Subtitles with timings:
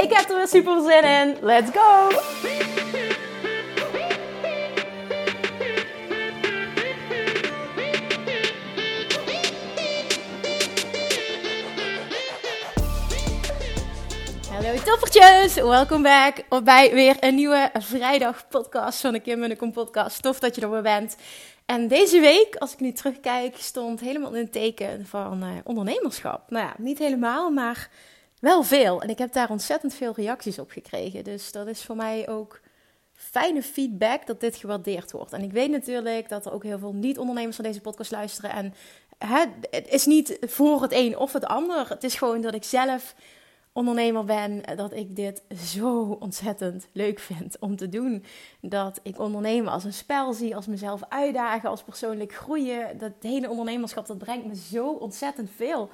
[0.00, 1.36] Ik heb er weer super zin in.
[1.40, 2.10] Let's go!
[14.50, 19.56] Hallo toppertjes, welkom back bij weer een nieuwe vrijdag podcast van de Kim en de
[19.56, 20.22] Kom podcast.
[20.22, 21.16] Tof dat je er weer bent.
[21.66, 26.50] En deze week, als ik nu terugkijk, stond helemaal in het teken van uh, ondernemerschap.
[26.50, 27.88] Nou ja, niet helemaal, maar
[28.40, 29.02] wel veel.
[29.02, 31.24] En ik heb daar ontzettend veel reacties op gekregen.
[31.24, 32.60] Dus dat is voor mij ook
[33.12, 35.32] fijne feedback dat dit gewaardeerd wordt.
[35.32, 38.50] En ik weet natuurlijk dat er ook heel veel niet-ondernemers van deze podcast luisteren.
[38.50, 38.74] En
[39.70, 41.88] het is niet voor het een of het ander.
[41.88, 43.14] Het is gewoon dat ik zelf
[43.72, 48.24] ondernemer ben, dat ik dit zo ontzettend leuk vind om te doen.
[48.60, 52.98] Dat ik ondernemen als een spel zie, als mezelf uitdagen, als persoonlijk groeien.
[52.98, 55.90] Dat hele ondernemerschap, dat brengt me zo ontzettend veel.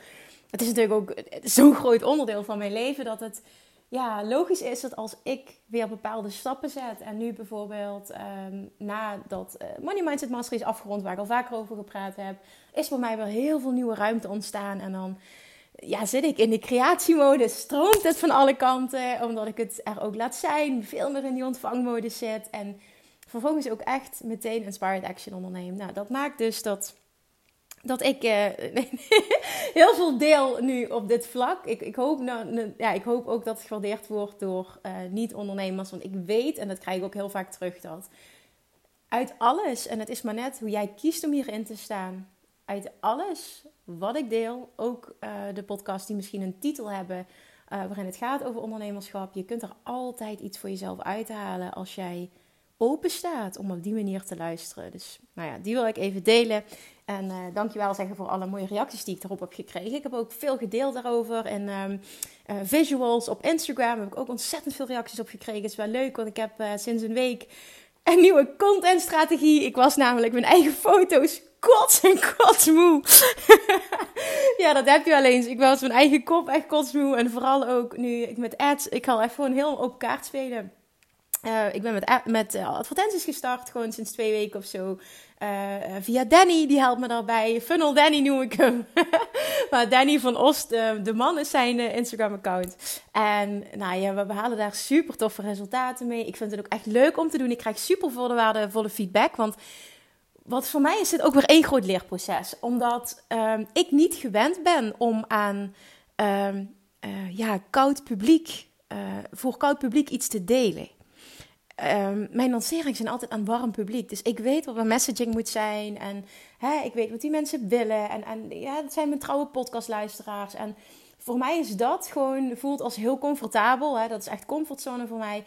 [0.55, 3.42] Het is natuurlijk ook zo'n groot onderdeel van mijn leven dat het
[3.88, 7.00] ja, logisch is dat als ik weer bepaalde stappen zet.
[7.00, 11.56] En nu bijvoorbeeld um, nadat uh, Money Mindset Mastery is afgerond, waar ik al vaker
[11.56, 12.36] over gepraat heb,
[12.75, 14.80] is voor mij weer heel veel nieuwe ruimte ontstaan.
[14.80, 15.19] En dan
[15.77, 20.02] ja, zit ik in de creatiemodus, stroomt het van alle kanten, omdat ik het er
[20.02, 22.80] ook laat zijn, veel meer in die ontvangmodus zit en
[23.27, 25.77] vervolgens ook echt meteen inspired action onderneem.
[25.77, 26.94] Nou, dat maakt dus dat,
[27.84, 28.46] dat ik uh,
[29.80, 31.66] heel veel deel nu op dit vlak.
[31.66, 35.91] Ik, ik, hoop, nou, ja, ik hoop ook dat het gewaardeerd wordt door uh, niet-ondernemers,
[35.91, 38.09] want ik weet, en dat krijg ik ook heel vaak terug, dat
[39.09, 42.28] uit alles, en het is maar net hoe jij kiest om hierin te staan,
[42.64, 47.26] uit alles wat ik deel, ook uh, de podcasts die misschien een titel hebben
[47.69, 52.30] waarin het gaat over ondernemerschap, je kunt er altijd iets voor jezelf uithalen als jij
[52.76, 54.90] open staat om op die manier te luisteren.
[54.90, 56.64] Dus nou ja, die wil ik even delen.
[57.04, 59.94] En uh, dankjewel zeggen voor alle mooie reacties die ik erop heb gekregen.
[59.94, 61.46] Ik heb ook veel gedeeld daarover.
[61.46, 62.00] En um,
[62.50, 65.62] uh, visuals op Instagram heb ik ook ontzettend veel reacties op gekregen.
[65.62, 67.46] Het is wel leuk, want ik heb uh, sinds een week
[68.02, 69.64] een nieuwe contentstrategie.
[69.64, 73.02] Ik was namelijk mijn eigen foto's kots en kotsmoe.
[74.62, 75.50] ja, dat heb je alleen.
[75.50, 77.16] Ik was mijn eigen kop echt kotsmoe.
[77.16, 80.72] En vooral ook nu ik met ads, ik ga echt gewoon heel op kaart spelen.
[81.47, 84.99] Uh, ik ben met, met uh, advertenties gestart, gewoon sinds twee weken of zo.
[85.43, 87.60] Uh, via Danny, die helpt me daarbij.
[87.60, 88.87] Funnel Danny noem ik hem.
[89.71, 90.69] maar Danny van Oost,
[91.03, 93.03] de man, is zijn Instagram-account.
[93.12, 96.27] En nou ja, we behalen daar super toffe resultaten mee.
[96.27, 97.50] Ik vind het ook echt leuk om te doen.
[97.50, 99.37] Ik krijg super veel waardevolle feedback.
[99.37, 99.54] Want
[100.43, 102.54] wat voor mij is dit ook weer één groot leerproces.
[102.60, 105.75] Omdat um, ik niet gewend ben om aan
[106.21, 106.49] uh,
[107.31, 108.66] ja, koud publiek,
[109.33, 110.88] voor koud publiek iets te delen.
[111.82, 114.08] Um, mijn lanceringen zijn altijd aan warm publiek.
[114.08, 115.98] Dus ik weet wat mijn messaging moet zijn.
[115.98, 116.24] En
[116.58, 118.08] hè, ik weet wat die mensen willen.
[118.08, 120.54] En, en ja, dat zijn mijn trouwe podcastluisteraars.
[120.54, 120.76] En
[121.18, 123.98] voor mij is dat gewoon, voelt als heel comfortabel.
[123.98, 124.08] Hè?
[124.08, 125.44] Dat is echt comfortzone voor mij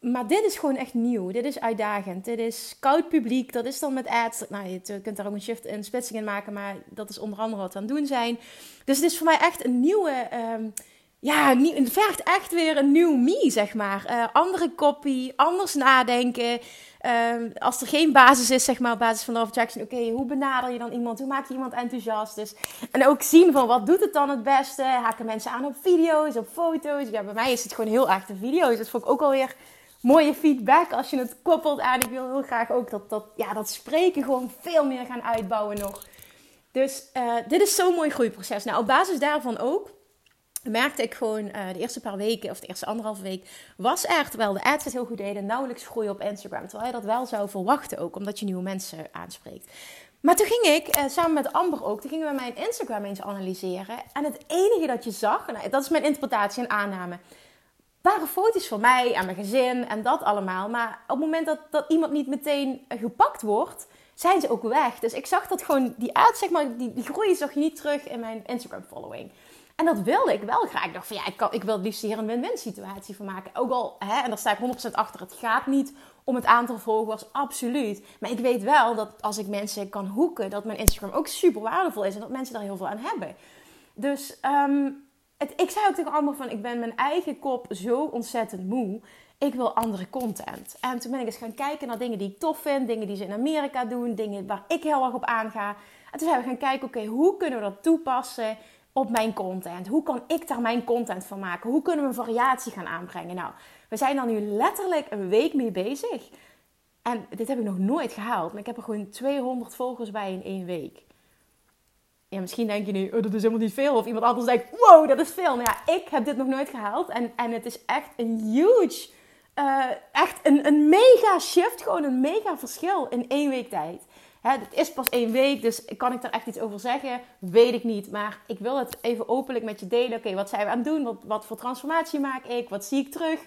[0.00, 1.30] maar dit is gewoon echt nieuw.
[1.30, 2.24] Dit is uitdagend.
[2.24, 3.52] Dit is koud publiek.
[3.52, 4.44] Dat is dan met ads.
[4.48, 6.52] Nou, je kunt daar ook een shift en splitsing in maken.
[6.52, 8.38] Maar dat is onder andere wat we aan het doen zijn.
[8.84, 10.28] Dus het is voor mij echt een nieuwe...
[10.56, 10.72] Um,
[11.20, 14.04] ja, het vergt echt weer een nieuw me, zeg maar.
[14.10, 16.60] Uh, andere copy, anders nadenken.
[17.06, 19.84] Uh, als er geen basis is, zeg maar, op basis van de Attraction.
[19.84, 21.18] Oké, hoe benader je dan iemand?
[21.18, 22.34] Hoe maak je iemand enthousiast?
[22.34, 22.54] Dus,
[22.90, 24.82] en ook zien van, wat doet het dan het beste?
[24.82, 27.08] Haken mensen aan op video's, op foto's?
[27.10, 28.78] Ja, bij mij is het gewoon heel erg de video's.
[28.78, 29.54] Dat vond ik ook alweer
[30.00, 32.00] mooie feedback als je het koppelt aan.
[32.00, 35.78] Ik wil heel graag ook dat, dat, ja, dat spreken gewoon veel meer gaan uitbouwen
[35.78, 36.06] nog.
[36.72, 38.64] Dus uh, dit is zo'n mooi groeiproces.
[38.64, 39.96] Nou, op basis daarvan ook
[40.62, 44.28] merkte ik gewoon uh, de eerste paar weken of de eerste anderhalve week was er,
[44.28, 46.68] terwijl de ads het heel goed deden, nauwelijks groei op Instagram.
[46.68, 49.70] Terwijl je dat wel zou verwachten ook, omdat je nieuwe mensen aanspreekt.
[50.20, 53.22] Maar toen ging ik, uh, samen met Amber ook, toen gingen we mijn Instagram eens
[53.22, 53.96] analyseren.
[54.12, 57.18] En het enige dat je zag, nou, dat is mijn interpretatie en aanname
[58.08, 60.68] waren foto's van mij en mijn gezin en dat allemaal.
[60.68, 64.98] Maar op het moment dat, dat iemand niet meteen gepakt wordt, zijn ze ook weg.
[64.98, 67.76] Dus ik zag dat gewoon, die uit, zeg maar, die, die groei zag je niet
[67.76, 69.30] terug in mijn Instagram following.
[69.78, 70.86] En dat wilde ik wel graag.
[70.86, 73.50] Ik dacht van ja, ik, ik wil het liefst hier een win-win situatie van maken.
[73.54, 75.92] Ook al, hè, en daar sta ik 100% achter, het gaat niet
[76.24, 78.04] om het aantal volgers, absoluut.
[78.20, 81.60] Maar ik weet wel dat als ik mensen kan hoeken, dat mijn Instagram ook super
[81.60, 83.36] waardevol is en dat mensen daar heel veel aan hebben.
[83.94, 88.04] Dus um, het, ik zei ook tegen allemaal van, ik ben mijn eigen kop zo
[88.04, 89.00] ontzettend moe.
[89.38, 90.76] Ik wil andere content.
[90.80, 92.86] En toen ben ik eens gaan kijken naar dingen die ik tof vind.
[92.86, 94.14] Dingen die ze in Amerika doen.
[94.14, 95.76] Dingen waar ik heel erg op aanga.
[96.12, 98.56] En toen zijn we gaan kijken, oké, hoe kunnen we dat toepassen
[98.98, 99.86] op mijn content?
[99.86, 101.70] Hoe kan ik daar mijn content van maken?
[101.70, 103.34] Hoe kunnen we een variatie gaan aanbrengen?
[103.34, 103.52] Nou,
[103.88, 106.28] we zijn daar nu letterlijk een week mee bezig.
[107.02, 108.50] En dit heb ik nog nooit gehaald.
[108.50, 111.06] Maar ik heb er gewoon 200 volgers bij in één week.
[112.28, 113.96] Ja, misschien denk je nu, oh, dat is helemaal niet veel.
[113.96, 115.56] Of iemand anders denkt, wow, dat is veel.
[115.56, 117.08] Maar ja, ik heb dit nog nooit gehaald.
[117.08, 119.08] En, en het is echt een huge,
[119.54, 121.82] uh, echt een, een mega shift.
[121.82, 124.02] Gewoon een mega verschil in één week tijd.
[124.50, 127.20] Het is pas één week, dus kan ik daar echt iets over zeggen?
[127.38, 128.10] Weet ik niet.
[128.10, 130.18] Maar ik wil het even openlijk met je delen.
[130.18, 131.18] Oké, wat zijn we aan het doen?
[131.24, 132.68] Wat, voor transformatie maak ik?
[132.68, 133.40] Wat zie ik terug?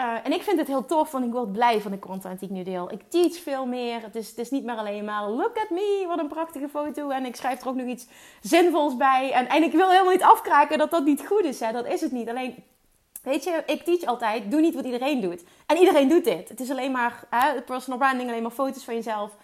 [0.00, 2.48] Uh, en ik vind het heel tof, want ik word blij van de content die
[2.48, 2.92] ik nu deel.
[2.92, 4.02] Ik teach veel meer.
[4.02, 7.10] Het is, het is niet meer alleen maar look at me, wat een prachtige foto.
[7.10, 8.06] En ik schrijf er ook nog iets
[8.40, 9.32] zinvols bij.
[9.32, 11.60] En, en ik wil helemaal niet afkraken dat dat niet goed is.
[11.60, 11.72] Hè.
[11.72, 12.28] Dat is het niet.
[12.28, 12.64] Alleen,
[13.22, 15.44] weet je, ik teach altijd, doe niet wat iedereen doet.
[15.66, 16.48] En iedereen doet dit.
[16.48, 19.36] Het is alleen maar hè, personal branding, alleen maar foto's van jezelf.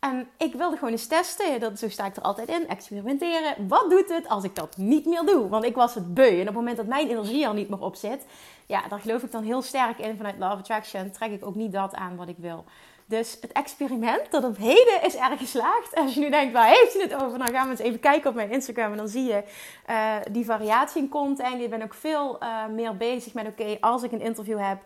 [0.00, 1.60] En ik wilde gewoon eens testen.
[1.60, 2.68] Dat, zo sta ik er altijd in.
[2.68, 3.68] Experimenteren.
[3.68, 5.48] Wat doet het als ik dat niet meer doe?
[5.48, 6.34] Want ik was het beu.
[6.34, 8.26] En op het moment dat mijn energie al niet meer op zit.
[8.66, 10.16] Ja, daar geloof ik dan heel sterk in.
[10.16, 12.64] Vanuit Love Attraction trek ik ook niet dat aan wat ik wil.
[13.06, 15.94] Dus het experiment tot op heden is erg geslaagd.
[15.94, 17.38] Als je nu denkt, waar heeft hij het over?
[17.38, 18.90] Dan gaan we eens even kijken op mijn Instagram.
[18.90, 19.42] En dan zie je
[19.90, 21.62] uh, die variatie in content.
[21.62, 24.78] Ik ben ook veel uh, meer bezig met, oké, als ik een interview heb...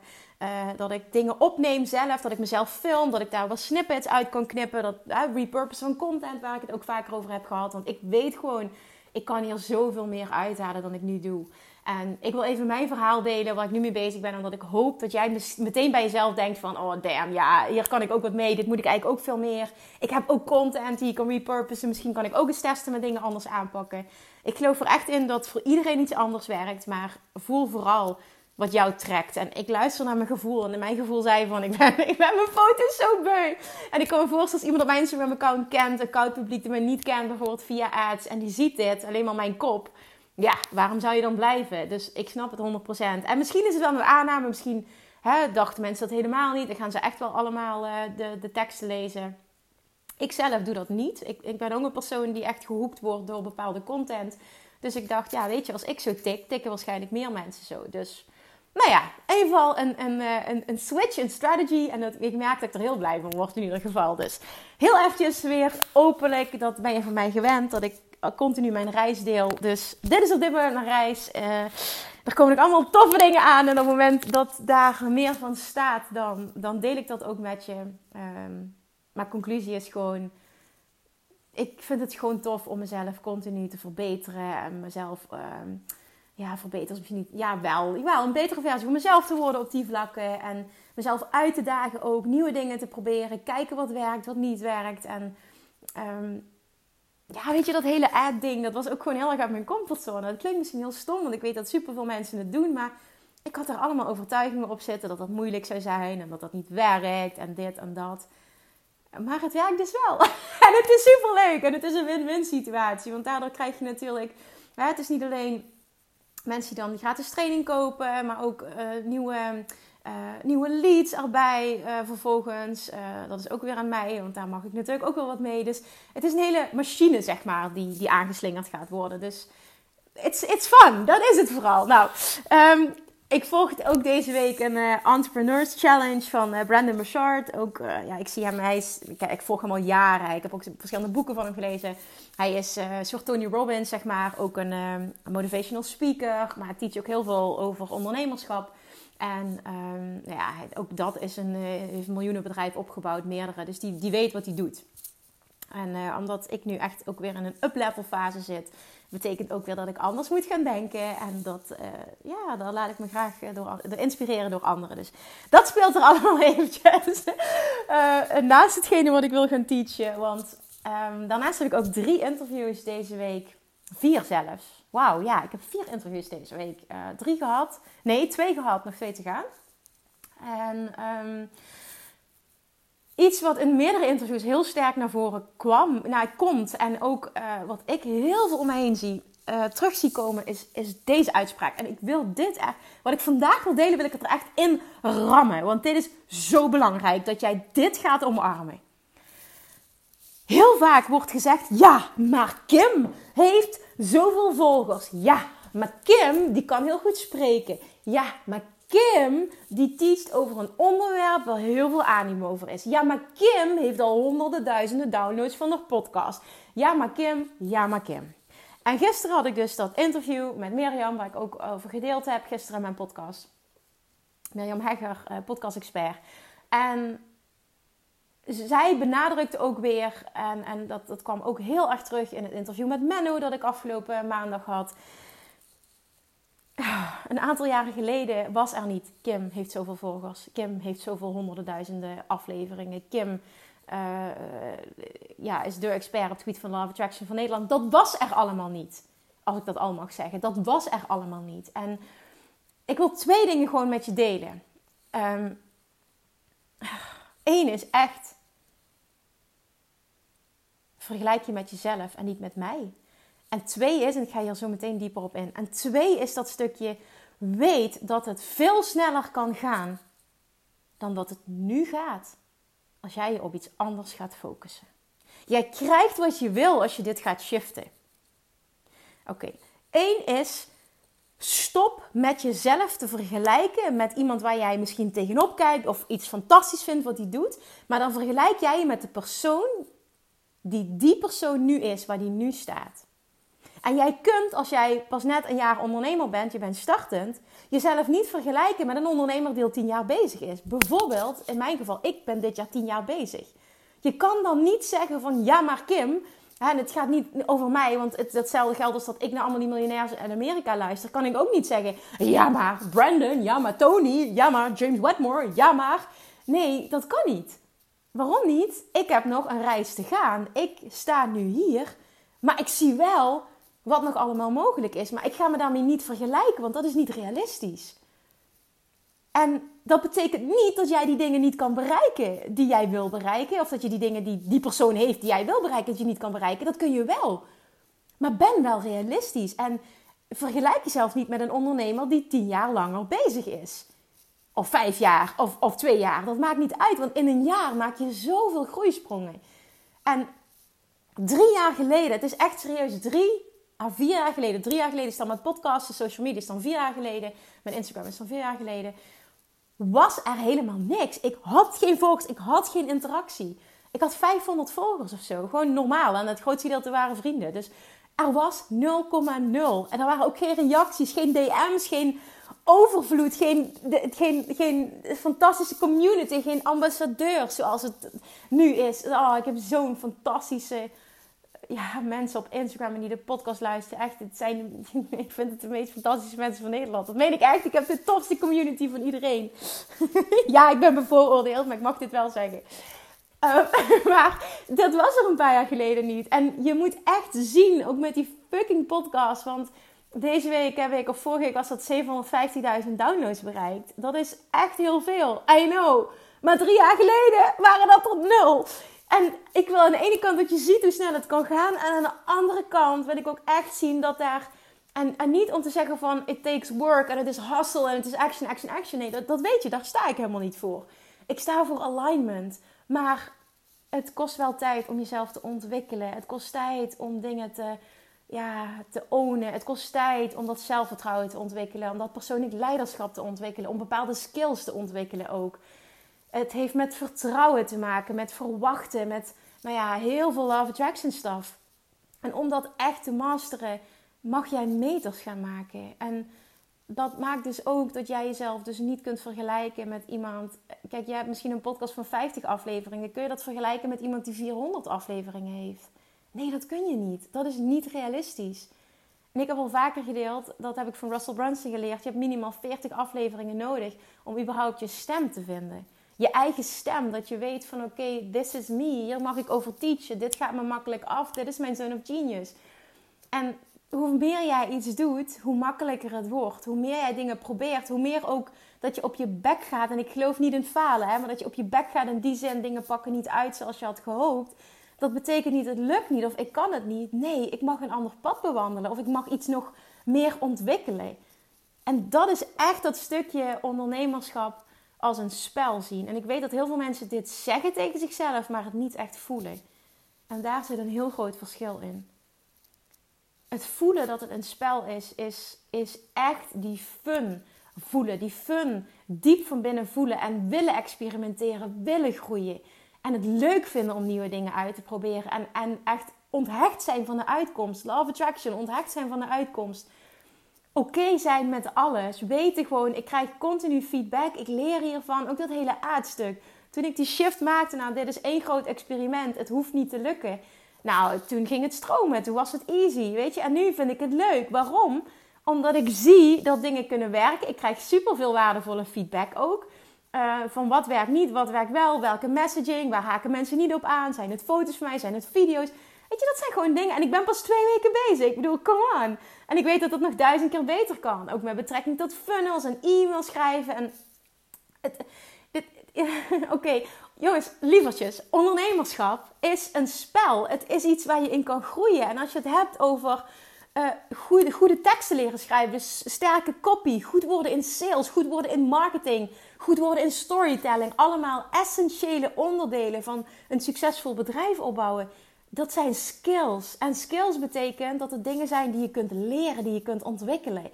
[0.43, 4.09] Uh, dat ik dingen opneem zelf, dat ik mezelf film, dat ik daar wat snippets
[4.09, 4.83] uit kan knippen.
[4.83, 7.73] Dat uh, repurpose van content, waar ik het ook vaker over heb gehad.
[7.73, 8.71] Want ik weet gewoon,
[9.13, 11.47] ik kan hier zoveel meer uithalen dan ik nu doe.
[11.85, 14.37] En ik wil even mijn verhaal delen waar ik nu mee bezig ben.
[14.37, 16.79] Omdat ik hoop dat jij meteen bij jezelf denkt van...
[16.79, 18.57] Oh damn, ja, hier kan ik ook wat mee.
[18.57, 19.71] Dit moet ik eigenlijk ook veel meer.
[20.01, 21.89] Ik heb ook content die ik kan repurposen.
[21.89, 24.07] Misschien kan ik ook eens testen met dingen anders aanpakken.
[24.45, 26.87] Ik geloof er echt in dat voor iedereen iets anders werkt.
[26.87, 28.19] Maar voel vooral
[28.63, 29.37] wat jou trekt.
[29.37, 30.73] En ik luister naar mijn gevoel.
[30.73, 33.55] En mijn gevoel zei van, ik ben, ik ben mijn foto's zo beu.
[33.91, 36.01] En ik kan me voorstellen als iemand op mijn Instagram-account kent...
[36.01, 38.27] een koud publiek die me niet kent, bijvoorbeeld via ads...
[38.27, 39.91] en die ziet dit, alleen maar mijn kop
[40.35, 41.89] ja, waarom zou je dan blijven?
[41.89, 43.25] Dus ik snap het 100%.
[43.25, 44.87] En misschien is het wel een aanname, misschien
[45.21, 46.67] hè, dachten mensen dat helemaal niet.
[46.67, 49.39] Dan gaan ze echt wel allemaal uh, de, de teksten lezen.
[50.19, 51.29] Ik zelf doe dat niet.
[51.29, 54.37] Ik, ik ben ook een persoon die echt gehoekt wordt door bepaalde content.
[54.81, 57.85] Dus ik dacht, ja, weet je, als ik zo tik, tikken waarschijnlijk meer mensen zo.
[57.91, 58.27] Dus,
[58.75, 59.03] nou ja,
[59.77, 61.89] een, een, eh, een, een switch, een strategy.
[61.91, 64.17] En dat, ik merk dat ik er heel blij van word in ieder geval.
[64.17, 64.41] Dus
[64.79, 67.95] heel eventjes weer openlijk, dat ben je van mij gewend, dat ik
[68.37, 69.51] continu mijn reis deel.
[69.61, 71.31] Dus dit is op dit moment een reis.
[72.25, 73.67] Er komen ook allemaal toffe dingen aan.
[73.67, 77.39] En op het moment dat daar meer van staat, dan, dan deel ik dat ook
[77.39, 77.77] met je.
[78.17, 78.77] Um,
[79.13, 80.31] maar conclusie is gewoon...
[81.51, 84.57] Ik vind het gewoon tof om mezelf continu te verbeteren.
[84.57, 85.27] En mezelf...
[85.33, 85.85] Um,
[86.35, 87.29] ja, verbeteren misschien niet.
[87.33, 88.03] Ja, wel.
[88.03, 90.41] Wel, een betere versie van mezelf te worden op die vlakken.
[90.41, 92.25] En mezelf uit te dagen ook.
[92.25, 93.43] Nieuwe dingen te proberen.
[93.43, 95.05] Kijken wat werkt, wat niet werkt.
[95.05, 95.37] En
[95.99, 96.51] um,
[97.27, 100.27] ja, weet je, dat hele ad-ding, dat was ook gewoon heel erg uit mijn comfortzone.
[100.27, 102.73] Dat klinkt misschien heel stom, want ik weet dat superveel mensen het doen.
[102.73, 102.93] Maar
[103.43, 106.53] ik had er allemaal overtuigingen op zitten dat dat moeilijk zou zijn en dat dat
[106.53, 108.29] niet werkt en dit en dat.
[109.25, 110.21] Maar het werkt dus wel.
[110.67, 113.13] en het is superleuk en het is een win-win situatie.
[113.13, 114.35] Want daardoor krijg je natuurlijk,
[114.75, 115.72] het is niet alleen
[116.45, 118.69] mensen die dan gratis training kopen, maar ook uh,
[119.05, 119.65] nieuwe
[120.07, 122.91] uh, nieuwe leads erbij uh, vervolgens.
[123.29, 125.65] Dat is ook weer aan mij, want daar mag ik natuurlijk ook wel wat mee.
[125.65, 125.83] Dus
[126.13, 129.21] het is een hele machine, zeg maar, die, die aangeslingerd gaat worden.
[129.21, 129.47] Dus
[130.15, 131.87] it's, it's fun, dat is het vooral.
[131.87, 132.09] Nou,
[132.79, 132.95] um,
[133.33, 137.57] ik volgde ook deze week een Entrepreneurs Challenge van Brandon Bouchard.
[137.57, 140.37] Ook, ja, ik zie hem, hij is, ik, ik, volg hem al jaren.
[140.37, 141.97] Ik heb ook verschillende boeken van hem gelezen.
[142.37, 144.35] Hij is een soort Tony Robbins, zeg maar.
[144.39, 148.73] Ook een, motivational speaker, maar hij teach ook heel veel over ondernemerschap.
[149.17, 153.65] En um, ja, ook dat is een, heeft een miljoenenbedrijf opgebouwd, meerdere.
[153.65, 154.85] Dus die, die weet wat hij doet.
[155.73, 158.71] En uh, omdat ik nu echt ook weer in een up-level fase zit,
[159.09, 161.17] betekent ook weer dat ik anders moet gaan denken.
[161.17, 161.87] En dat, uh,
[162.23, 164.97] ja, daar laat ik me graag door, door, inspireren door anderen.
[164.97, 165.11] Dus
[165.49, 167.25] dat speelt er allemaal eventjes.
[168.43, 170.19] naast hetgene wat ik wil gaan teachen.
[170.19, 173.57] Want um, daarnaast heb ik ook drie interviews deze week.
[173.97, 174.85] Vier zelfs.
[174.91, 176.81] Wauw, ja, ik heb vier interviews deze week.
[177.17, 177.81] Drie gehad.
[178.03, 179.45] Nee, twee gehad, nog twee te gaan.
[180.45, 180.95] En
[181.27, 181.51] um,
[183.15, 187.43] iets wat in meerdere interviews heel sterk naar voren kwam, nou, komt en ook uh,
[187.67, 191.33] wat ik heel veel om me heen zie, uh, terug zie komen, is, is deze
[191.33, 191.79] uitspraak.
[191.79, 194.47] En ik wil dit echt, wat ik vandaag wil delen, wil ik het er echt
[194.55, 195.65] in rammen.
[195.65, 196.11] Want dit is
[196.51, 198.81] zo belangrijk dat jij dit gaat omarmen.
[200.47, 205.09] Heel vaak wordt gezegd: ja, maar Kim heeft zoveel volgers.
[205.13, 207.79] Ja, maar Kim, die kan heel goed spreken.
[208.03, 212.85] Ja, maar Kim, die teacht over een onderwerp waar heel veel animo over is.
[212.85, 216.43] Ja, maar Kim heeft al honderden duizenden downloads van de podcast.
[216.75, 218.35] Ja, maar Kim, ja, maar Kim.
[218.83, 222.47] En gisteren had ik dus dat interview met Mirjam, waar ik ook over gedeeld heb
[222.47, 223.51] gisteren in mijn podcast.
[224.53, 226.17] Mirjam Hegger, eh, podcast-expert.
[226.69, 227.25] En
[228.47, 232.53] zij benadrukte ook weer, en, en dat, dat kwam ook heel erg terug in het
[232.53, 234.95] interview met Menno dat ik afgelopen maandag had.
[237.29, 239.13] Een aantal jaren geleden was er niet.
[239.21, 240.49] Kim heeft zoveel volgers.
[240.53, 243.09] Kim heeft zoveel honderden duizenden afleveringen.
[243.09, 243.41] Kim
[243.93, 244.27] uh,
[245.37, 247.69] ja, is de expert op het gebied van Love Attraction van Nederland.
[247.69, 249.05] Dat was er allemaal niet.
[249.43, 250.41] Als ik dat al mag zeggen.
[250.41, 251.73] Dat was er allemaal niet.
[251.73, 252.01] En
[252.85, 254.63] ik wil twee dingen gewoon met je delen.
[255.11, 255.59] Eén
[257.43, 258.35] ehm, is echt.
[260.99, 262.93] Vergelijk je met jezelf en niet met mij.
[263.53, 265.55] En twee is, en ik ga hier zo meteen dieper op in.
[265.55, 266.97] En twee is dat stukje
[267.39, 270.01] weet dat het veel sneller kan gaan
[270.97, 272.37] dan dat het nu gaat
[273.01, 274.87] als jij je op iets anders gaat focussen.
[275.47, 277.85] Jij krijgt wat je wil als je dit gaat shiften.
[279.27, 279.53] Oké,
[279.91, 280.67] Eén is
[281.39, 286.83] stop met jezelf te vergelijken met iemand waar jij misschien tegenop kijkt of iets fantastisch
[286.83, 287.59] vindt wat hij doet.
[287.87, 289.87] Maar dan vergelijk jij je met de persoon
[290.61, 293.05] die die persoon nu is, waar die nu staat.
[293.83, 298.09] En jij kunt, als jij pas net een jaar ondernemer bent, je bent startend, jezelf
[298.09, 300.63] niet vergelijken met een ondernemer die al tien jaar bezig is.
[300.63, 303.47] Bijvoorbeeld, in mijn geval, ik ben dit jaar tien jaar bezig.
[304.01, 306.25] Je kan dan niet zeggen van, ja maar Kim,
[306.59, 309.59] en het gaat niet over mij, want het, hetzelfde geldt als dat ik naar allemaal
[309.61, 311.11] die miljonairs in Amerika luister.
[311.11, 315.51] Kan ik ook niet zeggen, ja maar Brandon, ja maar Tony, ja maar James Wedmore,
[315.55, 316.07] ja maar.
[316.45, 317.61] Nee, dat kan niet.
[318.11, 318.85] Waarom niet?
[318.93, 320.49] Ik heb nog een reis te gaan.
[320.53, 321.97] Ik sta nu hier,
[322.39, 323.43] maar ik zie wel
[323.83, 325.11] wat nog allemaal mogelijk is.
[325.11, 327.97] Maar ik ga me daarmee niet vergelijken, want dat is niet realistisch.
[329.31, 333.61] En dat betekent niet dat jij die dingen niet kan bereiken die jij wil bereiken.
[333.61, 336.05] Of dat je die dingen die die persoon heeft die jij wil bereiken, dat je
[336.05, 336.65] niet kan bereiken.
[336.65, 337.43] Dat kun je wel.
[338.17, 339.55] Maar ben wel realistisch.
[339.55, 339.81] En
[340.31, 343.87] vergelijk jezelf niet met een ondernemer die tien jaar langer bezig is.
[344.55, 346.25] Of vijf jaar, of, of twee jaar.
[346.25, 349.43] Dat maakt niet uit, want in een jaar maak je zoveel groeisprongen.
[350.03, 350.29] En
[351.15, 353.52] drie jaar geleden, het is echt serieus drie
[353.85, 356.47] ah, vier jaar geleden, drie jaar geleden is dan mijn podcast, de social media is
[356.47, 358.95] dan vier jaar geleden, mijn Instagram is dan vier jaar geleden,
[359.77, 361.21] was er helemaal niks.
[361.21, 363.59] Ik had geen volgers, ik had geen interactie.
[363.91, 366.15] Ik had 500 volgers of zo, gewoon normaal.
[366.15, 367.53] En het grootste gedeelte waren vrienden.
[367.53, 367.71] Dus
[368.15, 368.69] er was 0,0.
[369.91, 372.21] En er waren ook geen reacties, geen DM's, geen
[372.65, 373.77] overvloed, geen,
[374.11, 378.11] geen, geen fantastische community, geen ambassadeurs zoals het
[378.49, 379.07] nu is.
[379.07, 380.91] Oh, ik heb zo'n fantastische
[381.69, 384.05] ja, mensen op Instagram en die de podcast luisteren.
[384.05, 387.07] Echt, het zijn, ik vind het de meest fantastische mensen van Nederland.
[387.07, 387.65] Dat meen ik echt.
[387.65, 389.51] Ik heb de tofste community van iedereen.
[390.47, 392.63] ja, ik ben bevooroordeeld, maar ik mag dit wel zeggen.
[393.45, 393.57] Uh,
[394.13, 396.29] maar dat was er een paar jaar geleden niet.
[396.29, 399.45] En je moet echt zien, ook met die fucking podcast.
[399.45, 399.71] Want
[400.13, 401.93] deze week, hè, week of vorige week was dat
[402.87, 403.93] 750.000 downloads bereikt.
[403.97, 405.43] Dat is echt heel veel.
[405.57, 406.11] I know.
[406.41, 408.67] Maar drie jaar geleden waren dat tot nul.
[409.19, 411.75] En ik wil aan de ene kant dat je ziet hoe snel het kan gaan.
[411.75, 414.49] En aan de andere kant wil ik ook echt zien dat daar.
[414.93, 417.97] En, en niet om te zeggen van it takes work en het is hustle en
[417.97, 418.99] het is action, action, action.
[418.99, 420.87] Nee, dat, dat weet je, daar sta ik helemaal niet voor.
[421.27, 422.61] Ik sta voor alignment.
[422.87, 423.33] Maar
[423.89, 426.09] het kost wel tijd om jezelf te ontwikkelen.
[426.09, 427.77] Het kost tijd om dingen te,
[428.27, 429.53] ja, te ownen.
[429.53, 431.91] Het kost tijd om dat zelfvertrouwen te ontwikkelen.
[431.91, 433.71] Om dat persoonlijk leiderschap te ontwikkelen.
[433.71, 435.59] Om bepaalde skills te ontwikkelen ook.
[436.33, 441.13] Het heeft met vertrouwen te maken, met verwachten, met nou ja, heel veel love attraction
[441.13, 441.59] stuff.
[442.21, 443.81] En om dat echt te masteren,
[444.21, 445.95] mag jij meters gaan maken.
[445.99, 446.31] En
[446.87, 450.59] dat maakt dus ook dat jij jezelf dus niet kunt vergelijken met iemand.
[450.89, 453.13] Kijk, jij hebt misschien een podcast van 50 afleveringen.
[453.13, 455.91] Kun je dat vergelijken met iemand die 400 afleveringen heeft?
[456.31, 457.29] Nee, dat kun je niet.
[457.31, 458.69] Dat is niet realistisch.
[459.33, 462.03] En ik heb al vaker gedeeld, dat heb ik van Russell Brunson geleerd.
[462.03, 465.87] Je hebt minimaal 40 afleveringen nodig om überhaupt je stem te vinden
[466.23, 467.11] je eigen stem.
[467.11, 469.03] Dat je weet van oké, this is me.
[469.05, 470.19] Hier mag ik over teachen.
[470.19, 471.31] Dit gaat me makkelijk af.
[471.31, 472.55] Dit is mijn zone of genius.
[473.29, 473.57] En
[473.89, 476.65] hoe meer jij iets doet, hoe makkelijker het wordt.
[476.65, 478.51] Hoe meer jij dingen probeert, hoe meer ook
[478.81, 479.91] dat je op je bek gaat.
[479.91, 482.21] En ik geloof niet in falen, hè, maar dat je op je bek gaat in
[482.21, 484.55] die zin dingen pakken niet uit zoals je had gehoopt.
[484.99, 487.13] Dat betekent niet het lukt niet of ik kan het niet.
[487.13, 489.73] Nee, ik mag een ander pad bewandelen of ik mag iets nog
[490.05, 491.17] meer ontwikkelen.
[491.83, 494.65] En dat is echt dat stukje ondernemerschap
[495.03, 496.09] als een spel zien.
[496.09, 499.17] En ik weet dat heel veel mensen dit zeggen tegen zichzelf, maar het niet echt
[499.17, 499.61] voelen.
[500.27, 502.09] En daar zit een heel groot verschil in.
[503.49, 507.43] Het voelen dat het een spel is, is is echt die fun
[507.77, 508.19] voelen.
[508.19, 512.61] Die fun diep van binnen voelen en willen experimenteren, willen groeien.
[513.01, 515.31] En het leuk vinden om nieuwe dingen uit te proberen.
[515.31, 517.85] En, en echt onthecht zijn van de uitkomst.
[517.85, 519.91] Love attraction, onthecht zijn van de uitkomst.
[520.73, 522.21] Oké zijn met alles.
[522.21, 524.35] Weten gewoon, ik krijg continu feedback.
[524.35, 525.29] Ik leer hiervan.
[525.29, 526.43] Ook dat hele aardstuk.
[526.71, 529.39] Toen ik die shift maakte, nou, dit is één groot experiment.
[529.39, 530.41] Het hoeft niet te lukken.
[530.83, 532.23] Nou, toen ging het stromen.
[532.23, 533.41] Toen was het easy, weet je.
[533.41, 534.51] En nu vind ik het leuk.
[534.51, 535.03] Waarom?
[535.45, 537.49] Omdat ik zie dat dingen kunnen werken.
[537.49, 539.67] Ik krijg superveel waardevolle feedback ook.
[540.13, 543.85] Uh, van wat werkt niet, wat werkt wel, welke messaging, waar haken mensen niet op
[543.85, 544.15] aan.
[544.15, 545.69] Zijn het foto's van mij, zijn het video's?
[546.13, 546.97] Weet je, dat zijn gewoon dingen.
[546.97, 548.27] En ik ben pas twee weken bezig.
[548.27, 549.19] Ik bedoel, come on.
[549.47, 551.31] En ik weet dat het nog duizend keer beter kan.
[551.31, 553.75] Ook met betrekking tot funnels en e-mail schrijven.
[553.75, 553.93] En
[556.57, 556.83] Oké,
[557.15, 558.21] jongens, lievertjes.
[558.31, 560.49] Ondernemerschap is een spel.
[560.49, 562.09] Het is iets waar je in kan groeien.
[562.09, 563.25] En als je het hebt over
[563.75, 568.51] uh, goede, goede teksten leren schrijven, dus sterke copy, goed worden in sales, goed worden
[568.51, 570.93] in marketing, goed worden in storytelling.
[570.97, 575.11] Allemaal essentiële onderdelen van een succesvol bedrijf opbouwen.
[575.55, 576.79] Dat zijn skills.
[576.79, 580.71] En skills betekent dat het dingen zijn die je kunt leren, die je kunt ontwikkelen.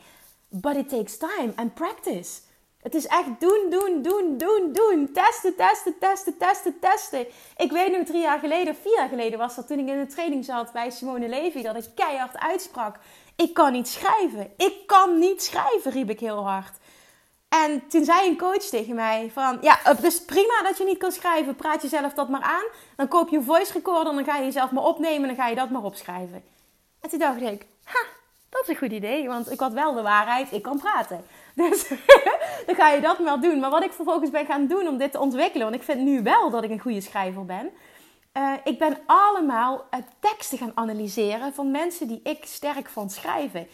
[0.48, 2.40] But it takes time and practice.
[2.82, 5.12] Het is echt doen, doen, doen, doen, doen.
[5.12, 7.26] Testen, testen, testen, testen, testen.
[7.56, 10.06] Ik weet nog drie jaar geleden, vier jaar geleden was dat toen ik in de
[10.06, 12.98] training zat bij Simone Levy, dat ik keihard uitsprak.
[13.36, 14.52] Ik kan niet schrijven.
[14.56, 16.76] Ik kan niet schrijven, riep ik heel hard.
[17.48, 20.98] En toen zei een coach tegen mij van, ja, het is prima dat je niet
[20.98, 21.56] kan schrijven.
[21.56, 22.64] Praat jezelf dat maar aan.
[22.96, 25.44] Dan koop je een voice recorder en dan ga je jezelf maar opnemen en dan
[25.44, 26.42] ga je dat maar opschrijven.
[27.00, 28.04] En toen dacht ik, ha,
[28.48, 31.24] dat is een goed idee, want ik had wel de waarheid, ik kan praten.
[31.54, 31.88] Dus
[32.66, 33.58] dan ga je dat wel doen.
[33.58, 36.22] Maar wat ik vervolgens ben gaan doen om dit te ontwikkelen, want ik vind nu
[36.22, 37.70] wel dat ik een goede schrijver ben.
[38.36, 43.68] Uh, ik ben allemaal uh, teksten gaan analyseren van mensen die ik sterk vond schrijven.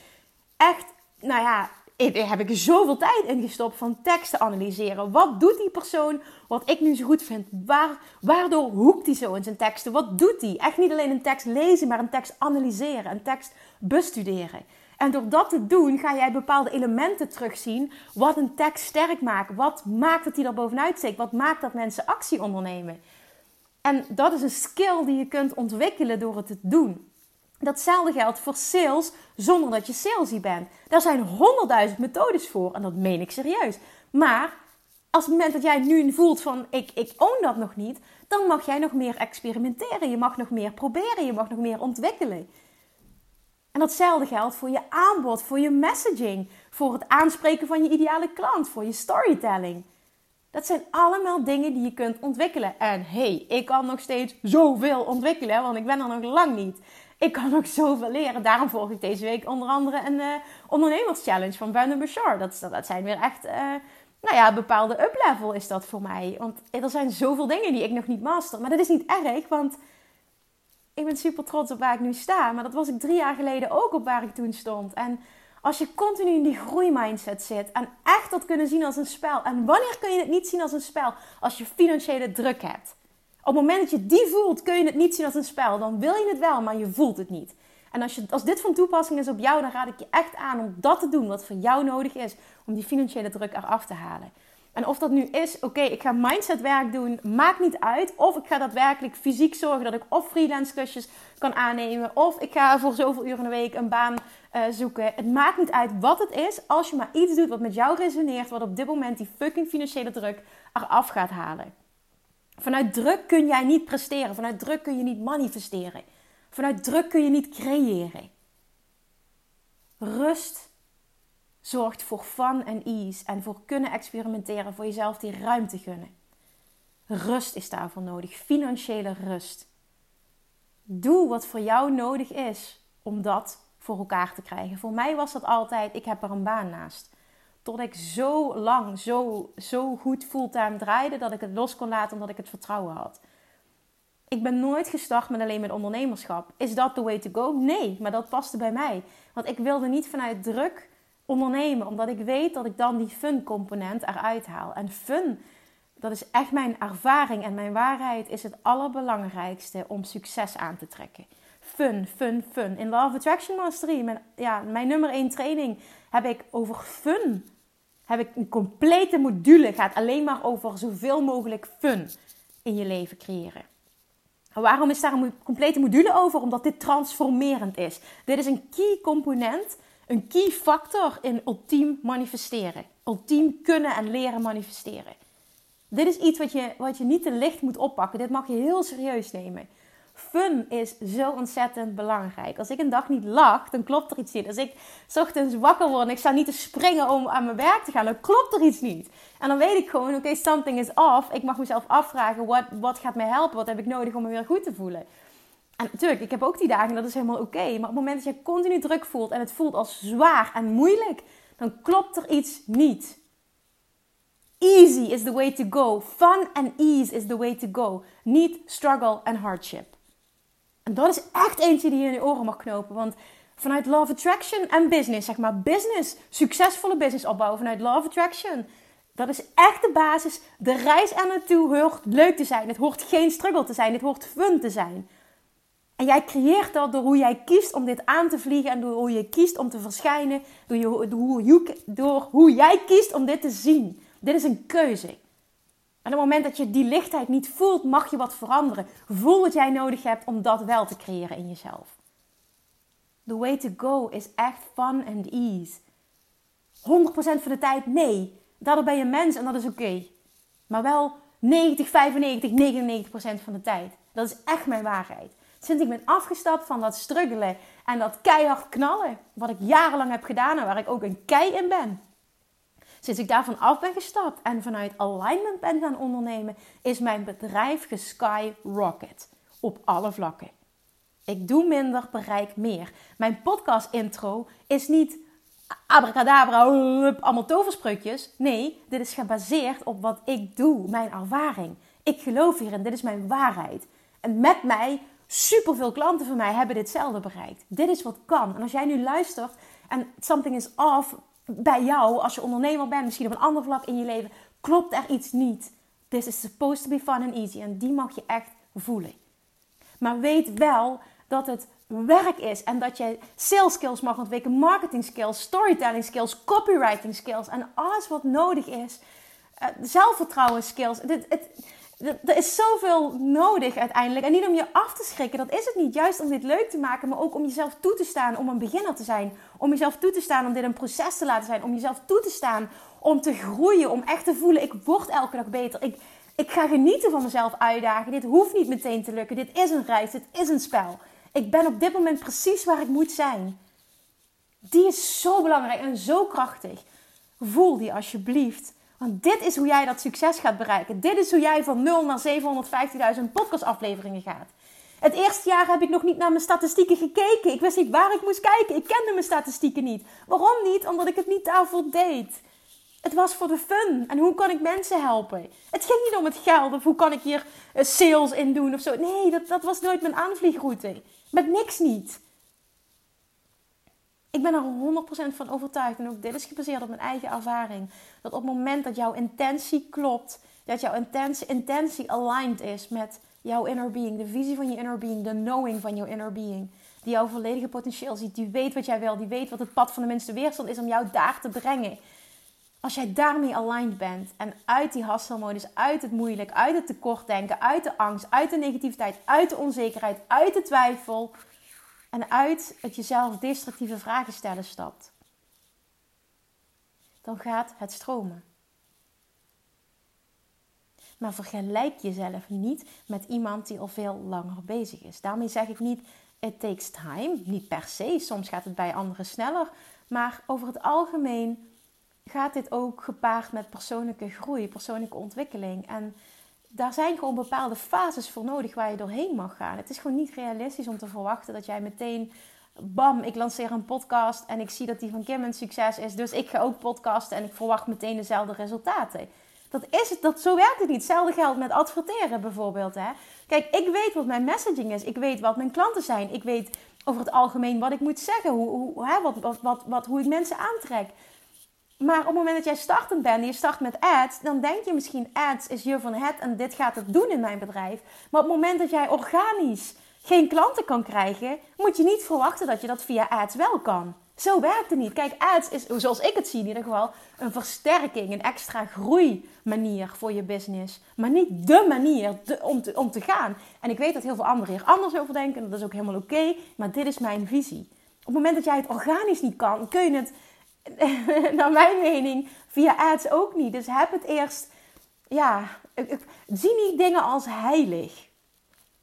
[0.57, 0.85] Echt,
[1.21, 5.11] nou ja, daar heb ik zoveel tijd in gestopt van teksten analyseren.
[5.11, 7.49] Wat doet die persoon wat ik nu zo goed vind?
[7.67, 9.93] Waar, waardoor hoekt hij zo in zijn teksten?
[9.93, 10.57] Wat doet hij?
[10.57, 14.65] Echt niet alleen een tekst lezen, maar een tekst analyseren, een tekst bestuderen.
[14.97, 19.55] En door dat te doen ga jij bepaalde elementen terugzien wat een tekst sterk maakt.
[19.55, 21.17] Wat maakt dat hij er bovenuit steekt?
[21.17, 23.01] Wat maakt dat mensen actie ondernemen?
[23.81, 27.13] En dat is een skill die je kunt ontwikkelen door het te doen.
[27.59, 30.69] Datzelfde geldt voor sales zonder dat je salesy bent.
[30.89, 33.79] Daar zijn honderdduizend methodes voor en dat meen ik serieus.
[34.11, 34.57] Maar
[35.11, 38.47] als het moment dat jij nu voelt van ik, ik own dat nog niet, dan
[38.47, 40.11] mag jij nog meer experimenteren.
[40.11, 42.49] Je mag nog meer proberen, je mag nog meer ontwikkelen.
[43.73, 48.33] En datzelfde geldt voor je aanbod, voor je messaging, voor het aanspreken van je ideale
[48.33, 49.85] klant, voor je storytelling.
[50.51, 52.79] Dat zijn allemaal dingen die je kunt ontwikkelen.
[52.79, 56.79] En hey, ik kan nog steeds zoveel ontwikkelen, want ik ben er nog lang niet.
[57.19, 58.43] Ik kan nog zoveel leren.
[58.43, 60.35] Daarom volg ik deze week onder andere een uh,
[60.69, 62.39] ondernemerschallenge van Brandon Bouchard.
[62.39, 63.53] Dat, dat zijn weer echt, uh,
[64.21, 66.35] nou ja, bepaalde up-level is dat voor mij.
[66.39, 68.61] Want er zijn zoveel dingen die ik nog niet master.
[68.61, 69.79] Maar dat is niet erg, want
[70.95, 72.53] ik ben super trots op waar ik nu sta.
[72.53, 74.93] Maar dat was ik drie jaar geleden ook op waar ik toen stond.
[74.93, 75.21] En
[75.61, 79.43] als je continu in die groeimindset zit en echt dat kunnen zien als een spel.
[79.43, 81.15] En wanneer kun je het niet zien als een spel?
[81.41, 82.97] Als je financiële druk hebt.
[83.45, 85.79] Op het moment dat je die voelt, kun je het niet zien als een spel.
[85.79, 87.55] Dan wil je het wel, maar je voelt het niet.
[87.93, 90.37] En als, je, als dit van toepassing is op jou, dan raad ik je echt
[90.37, 93.87] aan om dat te doen wat voor jou nodig is om die financiële druk eraf
[93.87, 94.33] te halen.
[94.73, 98.13] En of dat nu is, oké, ik ga mindsetwerk doen, maakt niet uit.
[98.17, 102.11] Of ik ga daadwerkelijk fysiek zorgen dat ik of freelance klusjes kan aannemen.
[102.15, 104.15] Of ik ga voor zoveel uur in de week een baan
[104.53, 105.13] uh, zoeken.
[105.17, 107.97] Het maakt niet uit wat het is, als je maar iets doet wat met jou
[107.97, 108.49] resoneert.
[108.49, 111.84] Wat op dit moment die fucking financiële druk eraf gaat halen.
[112.57, 114.35] Vanuit druk kun jij niet presteren.
[114.35, 116.03] Vanuit druk kun je niet manifesteren.
[116.51, 118.31] Vanuit druk kun je niet creëren.
[119.99, 120.71] Rust
[121.61, 126.17] zorgt voor fun en ease en voor kunnen experimenteren, voor jezelf die ruimte gunnen.
[127.07, 129.69] Rust is daarvoor nodig, financiële rust.
[130.83, 134.79] Doe wat voor jou nodig is om dat voor elkaar te krijgen.
[134.79, 137.14] Voor mij was dat altijd, ik heb er een baan naast.
[137.65, 142.13] Tot ik zo lang, zo, zo goed fulltime draaide dat ik het los kon laten
[142.13, 143.21] omdat ik het vertrouwen had.
[144.29, 146.51] Ik ben nooit gestart met alleen met ondernemerschap.
[146.57, 147.53] Is dat the way to go?
[147.53, 149.03] Nee, maar dat paste bij mij.
[149.35, 150.89] Want ik wilde niet vanuit druk
[151.25, 154.75] ondernemen, omdat ik weet dat ik dan die fun component eruit haal.
[154.75, 155.41] En fun,
[155.95, 160.89] dat is echt mijn ervaring en mijn waarheid, is het allerbelangrijkste om succes aan te
[160.89, 161.27] trekken.
[161.61, 162.79] Fun, fun, fun.
[162.79, 165.79] In Love Attraction Mastery, mijn, ja, mijn nummer 1 training,
[166.11, 167.49] heb ik over fun.
[168.05, 172.09] Heb ik een complete module, gaat alleen maar over zoveel mogelijk fun
[172.63, 173.63] in je leven creëren.
[174.53, 176.41] waarom is daar een complete module over?
[176.41, 178.01] Omdat dit transformerend is.
[178.25, 182.85] Dit is een key component een key factor in ultiem manifesteren.
[183.05, 185.13] Ultiem kunnen en leren manifesteren.
[185.89, 188.19] Dit is iets wat je, wat je niet te licht moet oppakken.
[188.19, 189.69] Dit mag je heel serieus nemen.
[190.15, 192.59] Fun is zo ontzettend belangrijk.
[192.59, 194.47] Als ik een dag niet lach, dan klopt er iets niet.
[194.47, 194.75] Als ik
[195.15, 198.05] ochtends wakker word en ik sta niet te springen om aan mijn werk te gaan,
[198.05, 199.09] dan klopt er iets niet.
[199.39, 201.33] En dan weet ik gewoon, oké, something is off.
[201.33, 203.57] Ik mag mezelf afvragen, wat, wat gaat mij helpen?
[203.57, 205.07] Wat heb ik nodig om me weer goed te voelen?
[205.77, 207.65] En natuurlijk, ik heb ook die dagen, dat is helemaal oké.
[207.65, 210.65] Maar op het moment dat je continu druk voelt en het voelt als zwaar en
[210.65, 211.23] moeilijk,
[211.57, 213.19] dan klopt er iets niet.
[214.59, 216.01] Easy is the way to go.
[216.01, 218.05] Fun and ease is the way to go.
[218.23, 219.94] Niet struggle and hardship.
[220.85, 222.95] En dat is echt eentje die je in je oren mag knopen.
[222.95, 223.15] Want
[223.55, 228.67] vanuit Love Attraction en business, zeg maar business, succesvolle business opbouwen vanuit Love Attraction.
[229.15, 230.41] Dat is echt de basis.
[230.59, 232.69] De reis er naartoe hoort leuk te zijn.
[232.69, 233.93] Het hoort geen struggle te zijn.
[233.93, 235.09] Het hoort fun te zijn.
[235.97, 238.95] En jij creëert dat door hoe jij kiest om dit aan te vliegen en door
[238.95, 243.41] hoe je kiest om te verschijnen, door, je, hoe, door hoe jij kiest om dit
[243.41, 244.03] te zien.
[244.21, 245.17] Dit is een keuze.
[246.05, 248.87] En op het moment dat je die lichtheid niet voelt, mag je wat veranderen.
[249.09, 251.97] Voel wat jij nodig hebt om dat wel te creëren in jezelf.
[253.27, 255.79] The way to go is echt fun and ease.
[257.39, 258.41] 100% van de tijd nee.
[258.59, 260.07] Daardoor ben je mens en dat is oké.
[260.67, 262.51] Maar wel 90, 95,
[263.39, 263.97] 99% van de tijd.
[264.13, 265.33] Dat is echt mijn waarheid.
[265.59, 270.25] Sinds ik ben afgestapt van dat struggelen en dat keihard knallen, wat ik jarenlang heb
[270.25, 272.01] gedaan en waar ik ook een kei in ben.
[273.05, 277.89] Sinds ik daarvan af ben gestapt en vanuit alignment ben gaan ondernemen, is mijn bedrijf
[277.89, 279.29] geskyrocket.
[279.61, 280.51] Op alle vlakken.
[281.25, 282.93] Ik doe minder, bereik meer.
[283.17, 285.19] Mijn podcast intro is niet
[285.87, 286.63] abracadabra,
[287.21, 288.31] allemaal toverspreukjes.
[288.39, 291.77] Nee, dit is gebaseerd op wat ik doe, mijn ervaring.
[292.03, 293.87] Ik geloof hierin, dit is mijn waarheid.
[294.21, 297.65] En met mij Superveel klanten van mij hebben ditzelfde bereikt.
[297.69, 298.55] Dit is wat kan.
[298.55, 299.53] En als jij nu luistert
[299.89, 301.15] en something is off
[301.47, 304.31] bij jou, als je ondernemer bent, misschien op een ander vlak in je leven,
[304.61, 305.73] klopt er iets niet.
[306.09, 307.61] This is supposed to be fun and easy.
[307.61, 309.13] En die mag je echt voelen.
[309.99, 315.05] Maar weet wel dat het werk is en dat je sales skills mag ontwikkelen, marketing
[315.05, 318.99] skills, storytelling skills, copywriting skills en alles wat nodig is.
[319.63, 321.01] Uh, zelfvertrouwen skills.
[321.99, 324.27] Er is zoveel nodig uiteindelijk.
[324.27, 325.95] En niet om je af te schrikken, dat is het niet.
[325.95, 328.59] Juist om dit leuk te maken, maar ook om jezelf toe te staan om een
[328.59, 329.33] beginner te zijn.
[329.57, 331.63] Om jezelf toe te staan om dit een proces te laten zijn.
[331.63, 333.91] Om jezelf toe te staan om te groeien.
[333.91, 335.83] Om echt te voelen, ik word elke dag beter.
[335.83, 335.97] Ik,
[336.35, 338.13] ik ga genieten van mezelf uitdagen.
[338.13, 339.37] Dit hoeft niet meteen te lukken.
[339.37, 340.99] Dit is een reis, dit is een spel.
[341.33, 343.59] Ik ben op dit moment precies waar ik moet zijn.
[344.59, 346.83] Die is zo belangrijk en zo krachtig.
[347.41, 348.73] Voel die alsjeblieft
[349.11, 351.01] dit is hoe jij dat succes gaat bereiken.
[351.01, 352.23] Dit is hoe jij van 0 naar
[353.17, 354.49] 750.000 podcastafleveringen gaat.
[355.01, 357.53] Het eerste jaar heb ik nog niet naar mijn statistieken gekeken.
[357.53, 358.77] Ik wist niet waar ik moest kijken.
[358.77, 360.05] Ik kende mijn statistieken niet.
[360.27, 360.87] Waarom niet?
[360.87, 362.41] Omdat ik het niet daarvoor deed.
[363.01, 364.05] Het was voor de fun.
[364.09, 365.51] En hoe kan ik mensen helpen?
[365.71, 368.75] Het ging niet om het geld of hoe kan ik hier eh, sales in doen
[368.75, 368.97] of zo.
[368.97, 371.03] Nee, dat, dat was nooit mijn aanvliegroute.
[371.31, 372.21] Met niks niet.
[374.35, 374.63] Ik ben er
[375.33, 378.55] 100% van overtuigd, en ook dit is gebaseerd op mijn eigen ervaring, dat op het
[378.55, 380.95] moment dat jouw intentie klopt, dat jouw
[381.47, 385.81] intentie, aligned is met jouw inner being, de visie van je inner being, de knowing
[385.81, 386.71] van jouw inner being,
[387.03, 389.93] die jouw volledige potentieel ziet, die weet wat jij wil, die weet wat het pad
[389.93, 391.99] van de minste weerstand is om jou daar te brengen.
[392.81, 397.61] Als jij daarmee aligned bent en uit die hustle uit het moeilijk, uit het tekortdenken,
[397.61, 401.31] uit de angst, uit de negativiteit, uit de onzekerheid, uit de twijfel,
[402.15, 405.13] en uit het jezelf destructieve vragen stellen stapt,
[407.21, 408.45] dan gaat het stromen.
[411.19, 415.21] Maar vergelijk jezelf niet met iemand die al veel langer bezig is.
[415.21, 416.01] Daarmee zeg ik niet,
[416.39, 417.41] it takes time.
[417.45, 419.71] Niet per se, soms gaat het bij anderen sneller.
[420.09, 421.75] Maar over het algemeen
[422.25, 425.87] gaat dit ook gepaard met persoonlijke groei, persoonlijke ontwikkeling.
[425.87, 426.17] En
[426.77, 429.77] daar zijn gewoon bepaalde fases voor nodig waar je doorheen mag gaan.
[429.77, 432.33] Het is gewoon niet realistisch om te verwachten dat jij meteen,
[432.81, 436.15] bam, ik lanceer een podcast en ik zie dat die van Kim een succes is.
[436.15, 439.29] Dus ik ga ook podcasten en ik verwacht meteen dezelfde resultaten.
[439.71, 440.97] Dat is het, dat, zo werkt het niet.
[440.97, 442.95] Hetzelfde geldt met adverteren bijvoorbeeld.
[442.95, 443.11] Hè?
[443.47, 445.05] Kijk, ik weet wat mijn messaging is.
[445.05, 446.33] Ik weet wat mijn klanten zijn.
[446.33, 448.51] Ik weet over het algemeen wat ik moet zeggen.
[448.51, 451.09] Hoe, hoe, hè, wat, wat, wat, hoe ik mensen aantrek.
[451.99, 454.85] Maar op het moment dat jij startend bent en je start met ads, dan denk
[454.85, 458.01] je misschien ads is hier van het en dit gaat het doen in mijn bedrijf.
[458.31, 462.67] Maar op het moment dat jij organisch geen klanten kan krijgen, moet je niet verwachten
[462.67, 464.15] dat je dat via ads wel kan.
[464.37, 465.13] Zo werkt het niet.
[465.13, 470.11] Kijk, ads is, zoals ik het zie in ieder geval, een versterking, een extra groeimanier
[470.17, 471.01] voor je business.
[471.17, 472.39] Maar niet de manier
[472.95, 473.57] om te gaan.
[473.81, 476.15] En ik weet dat heel veel anderen hier anders over denken, dat is ook helemaal
[476.15, 477.89] oké, maar dit is mijn visie.
[478.19, 480.33] Op het moment dat jij het organisch niet kan, kun je het,
[481.57, 483.73] naar mijn mening, via ads ook niet.
[483.73, 484.69] Dus heb het eerst,
[485.29, 485.69] ja,
[486.47, 488.33] zie niet dingen als heilig.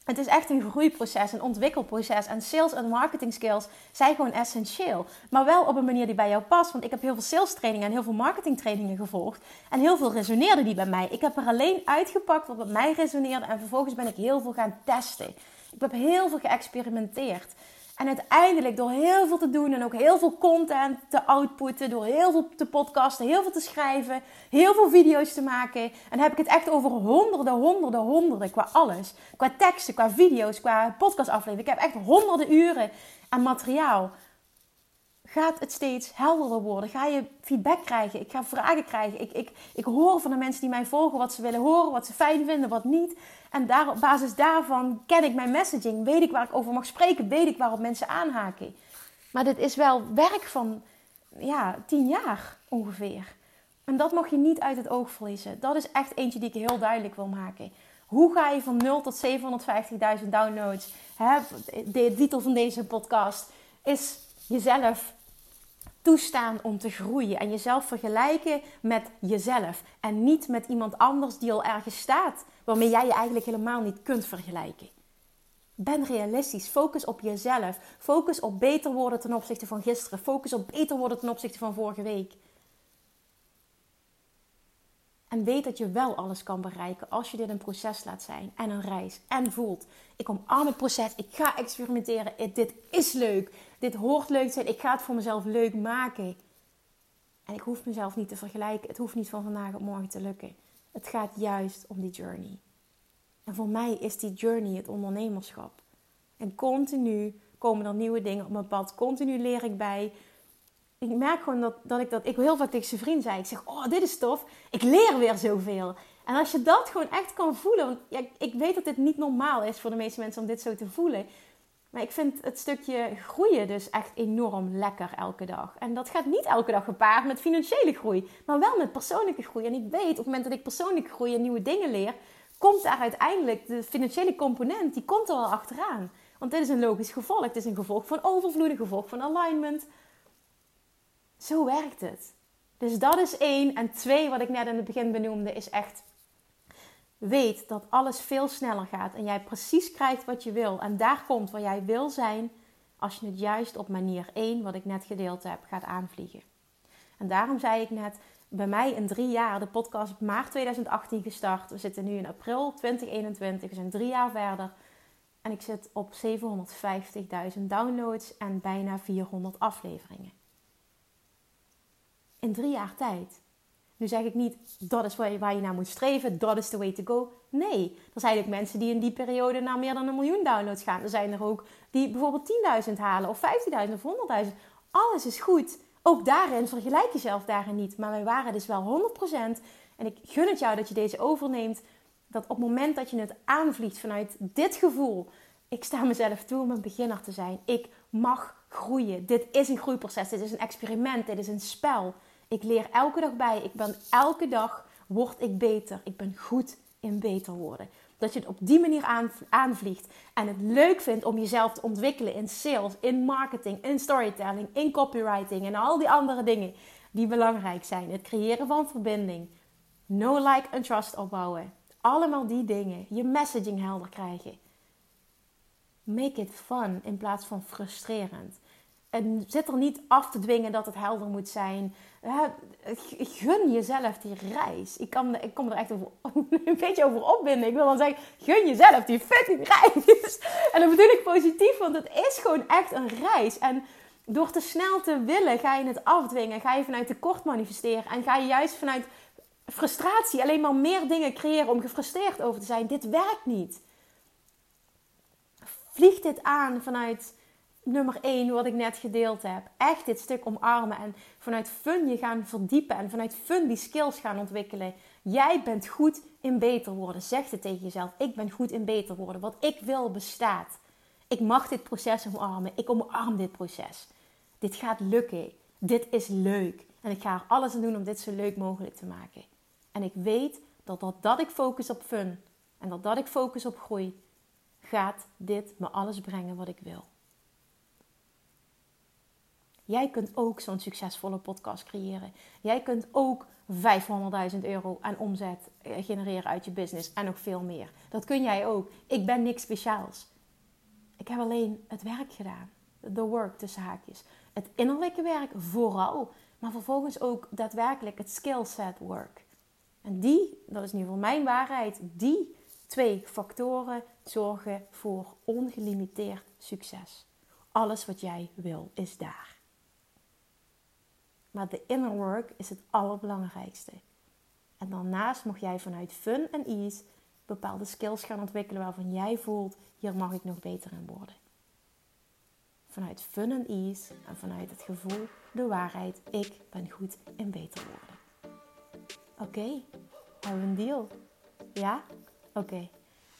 [0.04, 2.26] Het is echt een groeiproces, een ontwikkelproces.
[2.26, 5.06] En sales en marketing skills zijn gewoon essentieel.
[5.30, 6.72] Maar wel op een manier die bij jou past.
[6.72, 9.42] Want ik heb heel veel sales trainingen en heel veel marketing trainingen gevolgd.
[9.70, 11.08] En heel veel resoneerde die bij mij.
[11.10, 13.46] Ik heb er alleen uitgepakt wat bij mij resoneerde.
[13.46, 15.28] En vervolgens ben ik heel veel gaan testen.
[15.72, 17.52] Ik heb heel veel geëxperimenteerd.
[17.96, 22.04] En uiteindelijk door heel veel te doen en ook heel veel content te outputten, door
[22.04, 25.92] heel veel te podcasten, heel veel te schrijven, heel veel video's te maken.
[26.10, 29.14] En heb ik het echt over honderden, honderden, honderden qua alles.
[29.36, 31.72] Qua teksten, qua video's, qua podcastafleveringen.
[31.72, 32.90] Ik heb echt honderden uren
[33.28, 34.10] aan materiaal
[35.32, 36.90] gaat het steeds helderder worden.
[36.90, 38.20] Ga je feedback krijgen.
[38.20, 39.20] Ik ga vragen krijgen.
[39.20, 42.06] Ik, ik, ik hoor van de mensen die mij volgen wat ze willen horen, wat
[42.06, 43.18] ze fijn vinden, wat niet.
[43.50, 46.04] En daar, op basis daarvan ken ik mijn messaging.
[46.04, 47.28] Weet ik waar ik over mag spreken.
[47.28, 48.74] Weet ik waarop mensen aanhaken.
[49.32, 50.82] Maar dit is wel werk van
[51.38, 53.34] ja, tien jaar ongeveer.
[53.84, 55.60] En dat mag je niet uit het oog verliezen.
[55.60, 57.72] Dat is echt eentje die ik heel duidelijk wil maken.
[58.06, 59.22] Hoe ga je van 0 tot
[60.22, 60.94] 750.000 downloads?
[61.16, 61.38] Hè?
[61.84, 63.52] De titel van deze podcast
[63.84, 65.12] is jezelf
[66.02, 71.52] toestaan om te groeien en jezelf vergelijken met jezelf en niet met iemand anders die
[71.52, 74.88] al ergens staat, waarmee jij je eigenlijk helemaal niet kunt vergelijken.
[75.74, 76.68] Ben realistisch.
[76.68, 77.78] Focus op jezelf.
[77.98, 80.18] Focus op beter worden ten opzichte van gisteren.
[80.18, 82.32] Focus op beter worden ten opzichte van vorige week.
[85.32, 88.52] En weet dat je wel alles kan bereiken als je dit een proces laat zijn
[88.56, 89.20] en een reis.
[89.28, 94.46] En voelt, ik omarm het proces, ik ga experimenteren, dit is leuk, dit hoort leuk
[94.46, 96.36] te zijn, ik ga het voor mezelf leuk maken.
[97.44, 100.20] En ik hoef mezelf niet te vergelijken, het hoeft niet van vandaag op morgen te
[100.20, 100.56] lukken.
[100.90, 102.58] Het gaat juist om die journey.
[103.44, 105.82] En voor mij is die journey het ondernemerschap.
[106.36, 110.12] En continu komen er nieuwe dingen op mijn pad, continu leer ik bij
[111.02, 112.26] ik merk gewoon dat, dat ik dat...
[112.26, 113.38] Ik heel vaak tegen zijn vriend zei.
[113.38, 114.44] Ik zeg, oh, dit is tof.
[114.70, 115.94] Ik leer weer zoveel.
[116.24, 117.86] En als je dat gewoon echt kan voelen...
[117.86, 120.60] Want ja, ik weet dat dit niet normaal is voor de meeste mensen om dit
[120.60, 121.26] zo te voelen.
[121.90, 125.74] Maar ik vind het stukje groeien dus echt enorm lekker elke dag.
[125.78, 128.28] En dat gaat niet elke dag gepaard met financiële groei.
[128.46, 129.66] Maar wel met persoonlijke groei.
[129.66, 132.14] En ik weet, op het moment dat ik persoonlijk groei en nieuwe dingen leer...
[132.58, 136.10] Komt daar uiteindelijk de financiële component, die komt er wel achteraan.
[136.38, 137.44] Want dit is een logisch gevolg.
[137.44, 139.86] Het is een gevolg van overvloed, een gevolg van alignment
[141.42, 142.34] zo werkt het.
[142.78, 143.74] Dus dat is één.
[143.74, 146.02] En twee, wat ik net in het begin benoemde, is echt
[147.18, 150.80] weet dat alles veel sneller gaat en jij precies krijgt wat je wil.
[150.80, 152.50] En daar komt waar jij wil zijn
[152.96, 156.42] als je het juist op manier 1, wat ik net gedeeld heb, gaat aanvliegen.
[157.18, 161.70] En daarom zei ik net, bij mij in drie jaar, de podcast maart 2018 gestart.
[161.70, 164.72] We zitten nu in april 2021, we zijn drie jaar verder.
[165.42, 166.12] En ik zit op
[167.56, 170.41] 750.000 downloads en bijna 400 afleveringen
[172.42, 173.40] in drie jaar tijd.
[173.96, 176.68] Nu zeg ik niet, dat is waar je, waar je naar moet streven, dat is
[176.68, 177.32] the way to go.
[177.48, 180.82] Nee, er zijn ook mensen die in die periode naar meer dan een miljoen downloads
[180.82, 181.02] gaan.
[181.02, 182.52] Er zijn er ook die bijvoorbeeld
[182.88, 183.40] 10.000 halen of
[183.88, 184.02] 15.000 of
[184.46, 184.52] 100.000.
[184.90, 185.78] Alles is goed.
[186.02, 187.96] Ook daarin vergelijk jezelf daarin niet.
[187.96, 189.12] Maar wij waren dus wel
[189.58, 189.62] 100%.
[189.96, 191.82] En ik gun het jou dat je deze overneemt.
[192.26, 195.28] Dat op het moment dat je het aanvliegt vanuit dit gevoel.
[195.68, 197.60] Ik sta mezelf toe om een beginner te zijn.
[197.64, 199.26] Ik mag groeien.
[199.26, 200.28] Dit is een groeiproces.
[200.28, 201.26] Dit is een experiment.
[201.26, 202.14] Dit is een spel.
[202.52, 203.58] Ik leer elke dag bij.
[203.62, 206.00] Ik ben elke dag word ik beter.
[206.04, 207.88] Ik ben goed in beter worden.
[208.18, 212.34] Dat je het op die manier aanvliegt en het leuk vindt om jezelf te ontwikkelen
[212.34, 216.74] in sales, in marketing, in storytelling, in copywriting en al die andere dingen
[217.10, 218.10] die belangrijk zijn.
[218.10, 219.48] Het creëren van verbinding,
[220.06, 221.72] no like en trust opbouwen.
[222.00, 223.06] Allemaal die dingen.
[223.08, 224.58] Je messaging helder krijgen.
[226.04, 228.58] Make it fun in plaats van frustrerend.
[229.10, 231.94] En zit er niet af te dwingen dat het helder moet zijn.
[233.18, 234.96] Gun jezelf die reis.
[234.96, 235.90] Ik, kan, ik kom er echt
[236.64, 237.68] een beetje over opbinden.
[237.68, 240.38] Ik wil dan zeggen, gun jezelf die fucking reis.
[240.72, 243.58] En dat bedoel ik positief, want het is gewoon echt een reis.
[243.58, 243.84] En
[244.24, 246.60] door te snel te willen, ga je het afdwingen.
[246.60, 248.04] Ga je vanuit tekort manifesteren.
[248.04, 249.06] En ga je juist vanuit
[249.66, 252.86] frustratie alleen maar meer dingen creëren om gefrustreerd over te zijn.
[252.86, 253.80] Dit werkt niet.
[255.90, 257.34] Vlieg dit aan vanuit
[257.82, 259.62] nummer 1, wat ik net gedeeld heb.
[259.76, 264.18] Echt dit stuk omarmen en vanuit fun je gaan verdiepen en vanuit fun die skills
[264.18, 264.94] gaan ontwikkelen.
[265.22, 267.22] Jij bent goed in beter worden.
[267.22, 268.10] Zeg het tegen jezelf.
[268.18, 269.40] Ik ben goed in beter worden.
[269.40, 270.78] Wat ik wil bestaat.
[271.28, 272.72] Ik mag dit proces omarmen.
[272.74, 274.08] Ik omarm dit proces.
[274.58, 275.52] Dit gaat lukken.
[275.78, 276.86] Dit is leuk.
[277.00, 279.42] En ik ga er alles aan doen om dit zo leuk mogelijk te maken.
[279.92, 282.40] En ik weet dat dat ik focus op fun
[282.78, 284.22] en dat dat ik focus op groei,
[284.80, 287.04] gaat dit me alles brengen wat ik wil.
[289.84, 292.32] Jij kunt ook zo'n succesvolle podcast creëren.
[292.60, 293.46] Jij kunt ook
[294.52, 297.92] 500.000 euro aan omzet eh, genereren uit je business en nog veel meer.
[298.08, 298.90] Dat kun jij ook.
[299.06, 300.26] Ik ben niks speciaals.
[301.16, 302.70] Ik heb alleen het werk gedaan.
[303.14, 304.24] The work tussen haakjes.
[304.52, 309.44] Het innerlijke werk vooral, maar vervolgens ook daadwerkelijk het skillset work.
[310.02, 317.26] En die, dat is nu voor mijn waarheid, die twee factoren zorgen voor ongelimiteerd succes.
[317.72, 319.61] Alles wat jij wil is daar.
[321.52, 323.92] Maar de inner work is het allerbelangrijkste.
[324.78, 327.02] En daarnaast mag jij vanuit fun en ease
[327.46, 331.34] bepaalde skills gaan ontwikkelen waarvan jij voelt, hier mag ik nog beter in worden.
[332.88, 337.82] Vanuit fun en ease en vanuit het gevoel, de waarheid, ik ben goed in beter
[337.84, 338.16] worden.
[339.38, 339.82] Oké,
[340.40, 341.08] hebben we een deal?
[341.72, 342.02] Ja?
[342.52, 342.88] Oké.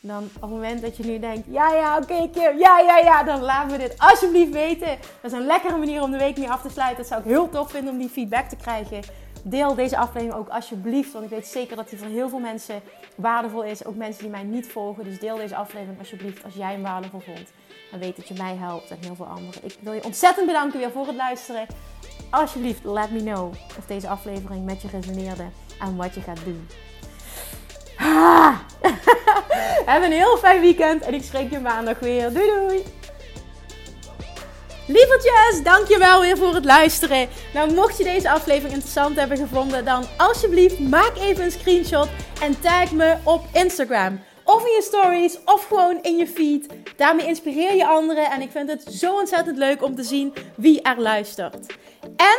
[0.05, 3.23] Dan op het moment dat je nu denkt, ja, ja, oké, Kim, ja, ja, ja,
[3.23, 4.99] dan laat me dit alsjeblieft weten.
[5.21, 6.97] Dat is een lekkere manier om de week mee af te sluiten.
[6.97, 9.01] Dat zou ik heel tof vinden om die feedback te krijgen.
[9.43, 12.83] Deel deze aflevering ook alsjeblieft, want ik weet zeker dat die voor heel veel mensen
[13.15, 13.85] waardevol is.
[13.85, 15.05] Ook mensen die mij niet volgen.
[15.05, 17.53] Dus deel deze aflevering alsjeblieft als jij hem waardevol vond.
[17.91, 19.65] Dan weet dat je mij helpt en heel veel anderen.
[19.65, 21.67] Ik wil je ontzettend bedanken weer voor het luisteren.
[22.31, 25.45] Alsjeblieft, let me know of deze aflevering met je resoneerde
[25.81, 26.69] en wat je gaat doen.
[29.93, 32.33] Heb een heel fijn weekend en ik spreek je maandag weer.
[32.33, 32.83] Doei doei!
[34.87, 37.29] Lievertjes, dankjewel weer voor het luisteren.
[37.55, 42.09] Nou, mocht je deze aflevering interessant hebben gevonden, dan alsjeblieft maak even een screenshot
[42.41, 44.21] en tag me op Instagram.
[44.45, 46.67] Of in je stories, of gewoon in je feed.
[46.97, 50.83] Daarmee inspireer je anderen en ik vind het zo ontzettend leuk om te zien wie
[50.83, 51.67] er luistert.
[52.17, 52.39] En